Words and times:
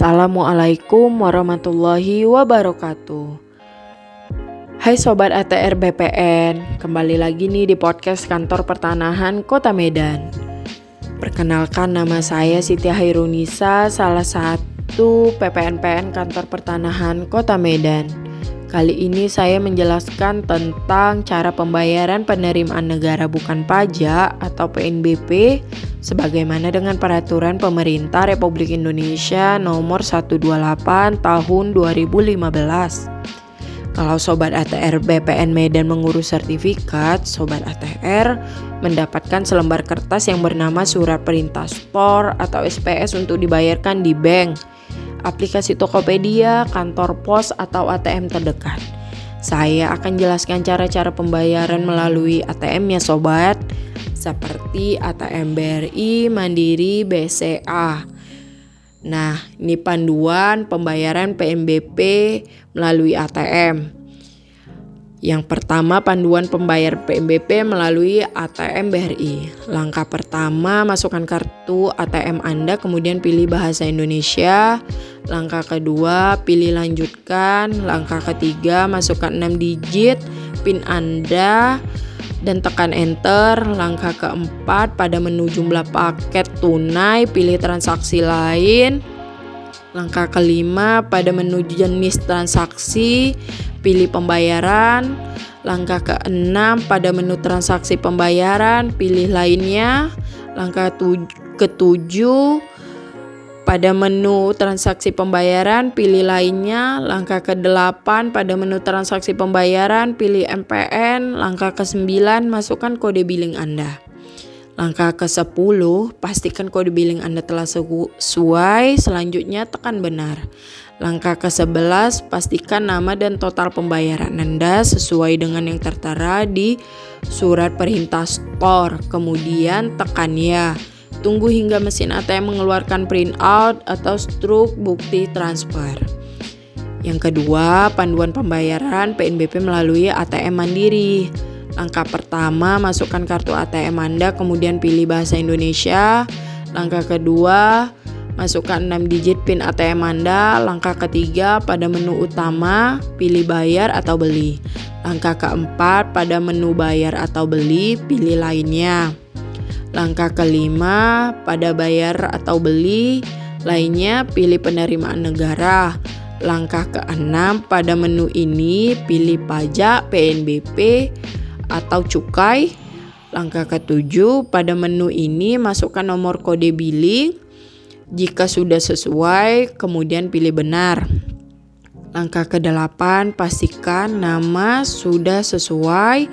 Assalamualaikum 0.00 1.12
warahmatullahi 1.12 2.24
wabarakatuh. 2.24 3.36
Hai 4.80 4.96
sobat 4.96 5.28
ATR 5.28 5.76
BPN, 5.76 6.80
kembali 6.80 7.20
lagi 7.20 7.52
nih 7.52 7.68
di 7.68 7.76
podcast 7.76 8.24
Kantor 8.24 8.64
Pertanahan 8.64 9.44
Kota 9.44 9.76
Medan. 9.76 10.32
Perkenalkan 11.20 11.92
nama 11.92 12.24
saya 12.24 12.64
Siti 12.64 12.88
Hairunisa, 12.88 13.92
salah 13.92 14.24
satu 14.24 15.36
PPNPN 15.36 16.16
Kantor 16.16 16.48
Pertanahan 16.48 17.28
Kota 17.28 17.60
Medan. 17.60 18.29
Kali 18.70 18.94
ini 18.94 19.26
saya 19.26 19.58
menjelaskan 19.58 20.46
tentang 20.46 21.26
cara 21.26 21.50
pembayaran 21.50 22.22
penerimaan 22.22 22.86
negara 22.86 23.26
bukan 23.26 23.66
pajak 23.66 24.38
atau 24.38 24.70
PNBP 24.70 25.58
sebagaimana 25.98 26.70
dengan 26.70 26.94
peraturan 26.94 27.58
pemerintah 27.58 28.30
Republik 28.30 28.70
Indonesia 28.70 29.58
nomor 29.58 30.06
128 30.06 30.46
tahun 31.18 31.64
2015. 31.74 33.10
Kalau 33.90 34.16
sobat 34.22 34.54
ATR 34.54 35.02
BPN 35.02 35.50
Medan 35.50 35.90
mengurus 35.90 36.30
sertifikat, 36.30 37.26
sobat 37.26 37.66
ATR 37.66 38.38
mendapatkan 38.86 39.42
selembar 39.42 39.82
kertas 39.82 40.30
yang 40.30 40.46
bernama 40.46 40.86
surat 40.86 41.26
perintah 41.26 41.66
store 41.66 42.38
atau 42.38 42.62
SPS 42.62 43.18
untuk 43.18 43.42
dibayarkan 43.42 44.06
di 44.06 44.14
bank 44.14 44.69
aplikasi 45.22 45.76
Tokopedia, 45.76 46.64
kantor 46.72 47.20
pos, 47.20 47.52
atau 47.54 47.88
ATM 47.92 48.32
terdekat. 48.32 48.80
Saya 49.40 49.92
akan 49.96 50.20
jelaskan 50.20 50.60
cara-cara 50.60 51.12
pembayaran 51.12 51.84
melalui 51.84 52.44
ATM 52.44 52.92
ya 52.92 53.00
sobat, 53.00 53.56
seperti 54.12 55.00
ATM 55.00 55.56
BRI, 55.56 56.28
Mandiri, 56.28 57.08
BCA. 57.08 58.04
Nah, 59.00 59.40
ini 59.56 59.80
panduan 59.80 60.68
pembayaran 60.68 61.32
PNBP 61.40 61.98
melalui 62.76 63.16
ATM. 63.16 63.99
Yang 65.20 65.52
pertama, 65.52 66.00
panduan 66.00 66.48
pembayar 66.48 66.96
PMBP 67.04 67.60
melalui 67.68 68.24
ATM 68.24 68.88
BRI. 68.88 69.52
Langkah 69.68 70.08
pertama, 70.08 70.80
masukkan 70.88 71.28
kartu 71.28 71.92
ATM 71.92 72.40
Anda, 72.40 72.80
kemudian 72.80 73.20
pilih 73.20 73.44
bahasa 73.44 73.84
Indonesia. 73.84 74.80
Langkah 75.28 75.60
kedua, 75.60 76.40
pilih 76.40 76.72
lanjutkan. 76.72 77.68
Langkah 77.84 78.24
ketiga, 78.32 78.88
masukkan 78.88 79.28
6 79.28 79.60
digit 79.60 80.16
PIN 80.64 80.80
Anda 80.88 81.76
dan 82.40 82.64
tekan 82.64 82.96
enter. 82.96 83.60
Langkah 83.60 84.16
keempat, 84.16 84.96
pada 84.96 85.20
menu 85.20 85.52
jumlah 85.52 85.84
paket 85.92 86.48
tunai, 86.64 87.28
pilih 87.28 87.60
transaksi 87.60 88.24
lain. 88.24 89.04
Langkah 89.92 90.30
kelima, 90.30 91.02
pada 91.02 91.34
menu 91.34 91.66
jenis 91.66 92.22
transaksi, 92.22 93.34
pilih 93.80 94.08
pembayaran. 94.08 95.16
Langkah 95.60 96.00
keenam 96.00 96.80
pada 96.88 97.12
menu 97.12 97.36
transaksi 97.36 98.00
pembayaran, 98.00 98.96
pilih 98.96 99.28
lainnya. 99.28 100.08
Langkah 100.56 100.88
ketujuh 101.60 102.64
pada 103.68 103.92
menu 103.92 104.56
transaksi 104.56 105.12
pembayaran, 105.12 105.92
pilih 105.92 106.24
lainnya. 106.24 106.96
Langkah 107.04 107.44
ke-8 107.44 108.32
pada 108.32 108.56
menu 108.56 108.80
transaksi 108.80 109.36
pembayaran, 109.36 110.16
pilih 110.16 110.48
MPN. 110.48 111.36
Langkah 111.36 111.76
ke-9 111.76 112.48
masukkan 112.48 112.96
kode 112.96 113.28
billing 113.28 113.60
Anda. 113.60 114.09
Langkah 114.80 115.12
ke-10 115.12 115.76
pastikan 116.24 116.72
kode 116.72 116.88
billing 116.88 117.20
Anda 117.20 117.44
telah 117.44 117.68
sesuai, 117.68 118.96
selanjutnya 118.96 119.68
tekan 119.68 120.00
benar. 120.00 120.40
Langkah 120.96 121.36
ke-11, 121.36 122.32
pastikan 122.32 122.88
nama 122.88 123.12
dan 123.12 123.36
total 123.36 123.68
pembayaran 123.68 124.40
Anda 124.40 124.80
sesuai 124.80 125.36
dengan 125.36 125.68
yang 125.68 125.84
tertera 125.84 126.48
di 126.48 126.80
surat 127.28 127.76
perintah 127.76 128.24
store. 128.24 128.96
Kemudian 129.12 130.00
tekan 130.00 130.40
ya. 130.40 130.72
Tunggu 131.20 131.52
hingga 131.52 131.76
mesin 131.76 132.08
ATM 132.08 132.48
mengeluarkan 132.48 133.04
printout 133.04 133.84
atau 133.84 134.16
struk 134.16 134.80
bukti 134.80 135.28
transfer. 135.36 135.92
Yang 137.04 137.28
kedua, 137.28 137.92
panduan 137.92 138.32
pembayaran 138.32 139.12
PNBP 139.12 139.60
melalui 139.60 140.08
ATM 140.08 140.56
Mandiri. 140.56 141.49
Langkah 141.78 142.06
pertama, 142.06 142.78
masukkan 142.82 143.22
kartu 143.26 143.54
ATM 143.54 143.98
Anda, 143.98 144.34
kemudian 144.34 144.78
pilih 144.82 145.06
bahasa 145.06 145.38
Indonesia. 145.38 146.26
Langkah 146.70 147.02
kedua, 147.02 147.90
Masukkan 148.40 148.80
6 148.80 149.04
digit 149.12 149.36
PIN 149.44 149.60
ATM 149.60 150.00
Anda. 150.00 150.56
Langkah 150.64 150.96
ketiga 150.96 151.60
pada 151.60 151.92
menu 151.92 152.24
utama, 152.24 152.96
pilih 153.20 153.44
bayar 153.44 153.92
atau 153.92 154.16
beli. 154.16 154.56
Langkah 155.04 155.36
keempat 155.36 156.16
pada 156.16 156.40
menu 156.40 156.72
bayar 156.72 157.12
atau 157.20 157.44
beli, 157.44 158.00
pilih 158.08 158.40
lainnya. 158.40 159.12
Langkah 159.92 160.32
kelima 160.32 161.34
pada 161.44 161.76
bayar 161.76 162.32
atau 162.32 162.56
beli, 162.56 163.20
lainnya 163.68 164.24
pilih 164.24 164.56
penerimaan 164.56 165.20
negara. 165.20 166.00
Langkah 166.40 166.88
keenam 166.88 167.60
pada 167.60 167.92
menu 167.92 168.32
ini 168.32 168.96
pilih 169.04 169.36
pajak, 169.44 170.08
PNBP, 170.08 171.10
atau 171.70 172.02
cukai. 172.02 172.74
Langkah 173.30 173.64
ketujuh 173.64 174.50
pada 174.50 174.74
menu 174.74 175.06
ini 175.06 175.54
masukkan 175.54 176.02
nomor 176.02 176.42
kode 176.42 176.74
billing 176.74 177.38
jika 178.10 178.50
sudah 178.50 178.82
sesuai, 178.82 179.78
kemudian 179.78 180.34
pilih 180.34 180.50
benar. 180.50 181.06
Langkah 182.10 182.42
ke-8, 182.42 183.38
pastikan 183.38 184.18
nama 184.18 184.82
sudah 184.82 185.46
sesuai, 185.46 186.26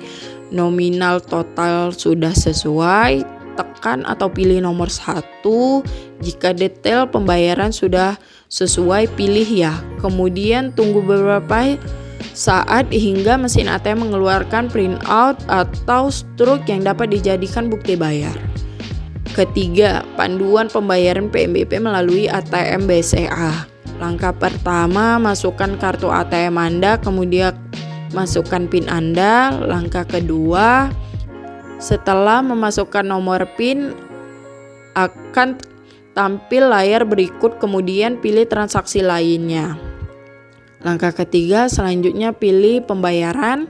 nominal 0.50 1.22
total 1.22 1.94
sudah 1.94 2.34
sesuai, 2.34 3.22
tekan 3.54 4.02
atau 4.10 4.26
pilih 4.26 4.58
nomor 4.58 4.90
satu. 4.90 5.86
Jika 6.18 6.50
detail 6.50 7.06
pembayaran 7.06 7.70
sudah 7.70 8.18
sesuai, 8.50 9.14
pilih 9.14 9.46
ya. 9.46 9.78
Kemudian 10.02 10.74
tunggu 10.74 10.98
beberapa 10.98 11.78
saat 12.34 12.90
hingga 12.90 13.34
mesin 13.38 13.66
ATM 13.66 14.08
mengeluarkan 14.08 14.70
printout 14.70 15.38
atau 15.50 16.10
struk 16.12 16.66
yang 16.70 16.86
dapat 16.86 17.10
dijadikan 17.10 17.66
bukti 17.66 17.98
bayar. 17.98 18.34
Ketiga, 19.34 20.02
panduan 20.18 20.66
pembayaran 20.66 21.30
PMBP 21.30 21.78
melalui 21.78 22.26
ATM 22.26 22.90
BCA. 22.90 23.68
Langkah 23.98 24.34
pertama, 24.34 25.18
masukkan 25.18 25.74
kartu 25.78 26.10
ATM 26.10 26.54
Anda, 26.58 26.98
kemudian 26.98 27.54
masukkan 28.14 28.70
PIN 28.70 28.86
Anda. 28.86 29.54
Langkah 29.58 30.06
kedua, 30.06 30.90
setelah 31.78 32.42
memasukkan 32.42 33.06
nomor 33.06 33.46
PIN 33.58 33.94
akan 34.98 35.58
tampil 36.18 36.66
layar 36.66 37.06
berikut 37.06 37.62
kemudian 37.62 38.18
pilih 38.18 38.46
transaksi 38.46 39.02
lainnya. 39.02 39.87
Langkah 40.78 41.10
ketiga, 41.10 41.66
selanjutnya 41.66 42.30
pilih 42.30 42.86
pembayaran. 42.86 43.66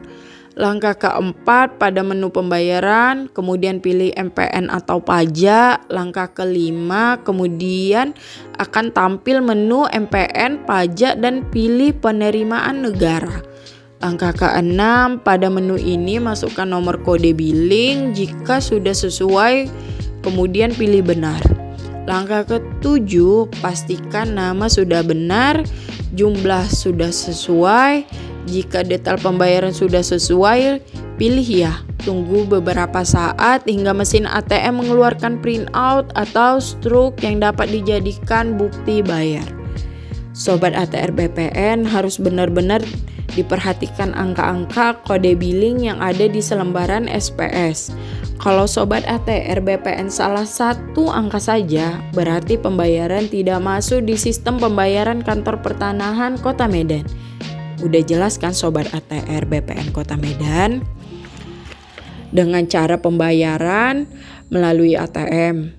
Langkah 0.59 0.99
keempat 0.99 1.79
pada 1.79 2.03
menu 2.03 2.35
pembayaran, 2.35 3.31
kemudian 3.31 3.79
pilih 3.79 4.11
MPN 4.19 4.69
atau 4.75 4.99
pajak. 4.99 5.87
Langkah 5.87 6.35
kelima, 6.35 7.23
kemudian 7.23 8.11
akan 8.59 8.91
tampil 8.91 9.39
menu 9.39 9.87
MPN, 9.87 10.67
pajak, 10.67 11.23
dan 11.23 11.47
pilih 11.55 11.95
penerimaan 11.95 12.91
negara. 12.91 13.41
Langkah 14.03 14.35
keenam, 14.35 15.23
pada 15.23 15.47
menu 15.47 15.79
ini 15.79 16.19
masukkan 16.19 16.67
nomor 16.67 17.03
kode 17.07 17.35
billing 17.39 18.15
jika 18.15 18.59
sudah 18.59 18.95
sesuai, 18.95 19.71
kemudian 20.27 20.75
pilih 20.75 21.07
benar. 21.07 21.39
Langkah 22.07 22.43
ketujuh, 22.47 23.47
pastikan 23.63 24.35
nama 24.39 24.67
sudah 24.67 25.07
benar, 25.07 25.63
jumlah 26.15 26.69
sudah 26.71 27.13
sesuai, 27.13 28.09
jika 28.49 28.87
detail 28.87 29.21
pembayaran 29.21 29.75
sudah 29.77 30.01
sesuai, 30.01 30.81
pilih 31.21 31.45
ya. 31.45 31.75
Tunggu 32.07 32.47
beberapa 32.47 33.05
saat 33.05 33.67
hingga 33.67 33.93
mesin 33.93 34.25
ATM 34.25 34.81
mengeluarkan 34.81 35.43
printout 35.43 36.09
atau 36.15 36.63
struk 36.63 37.21
yang 37.21 37.43
dapat 37.43 37.69
dijadikan 37.69 38.57
bukti 38.57 39.05
bayar. 39.05 39.45
Sobat 40.33 40.73
ATR 40.79 41.11
BPN 41.11 41.83
harus 41.83 42.17
benar-benar 42.17 42.81
diperhatikan 43.37 44.17
angka-angka 44.17 45.01
kode 45.05 45.37
billing 45.37 45.89
yang 45.89 45.99
ada 46.01 46.29
di 46.29 46.41
selembaran 46.41 47.09
SPS. 47.09 47.93
Kalau 48.39 48.71
sobat 48.71 49.03
ATR 49.05 49.59
BPN 49.59 50.09
salah 50.09 50.47
satu 50.47 51.11
angka 51.11 51.43
saja, 51.43 51.99
berarti 52.15 52.55
pembayaran 52.55 53.27
tidak 53.27 53.59
masuk 53.59 54.07
di 54.07 54.15
sistem 54.15 54.63
pembayaran 54.63 55.27
kantor 55.27 55.59
pertanahan 55.59 56.39
Kota 56.39 56.71
Medan. 56.71 57.03
Udah 57.83 58.03
jelas 58.03 58.39
kan 58.39 58.55
sobat 58.55 58.91
ATR 58.91 59.47
BPN 59.47 59.91
Kota 59.91 60.15
Medan? 60.19 60.87
Dengan 62.31 62.67
cara 62.67 63.01
pembayaran 63.01 64.07
melalui 64.51 64.95
ATM. 64.95 65.78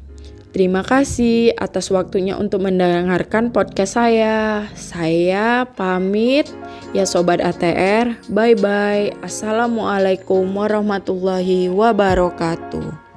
Terima 0.49 0.81
kasih 0.81 1.53
atas 1.61 1.93
waktunya 1.93 2.33
untuk 2.33 2.65
mendengarkan 2.65 3.53
podcast 3.53 4.01
saya. 4.01 4.65
Saya 4.73 5.69
pamit 5.77 6.49
ya 6.89 7.05
sobat 7.05 7.37
ATR. 7.37 8.17
Bye 8.33 8.57
bye. 8.57 9.13
Assalamualaikum 9.21 10.49
warahmatullahi 10.49 11.69
wabarakatuh. 11.69 13.08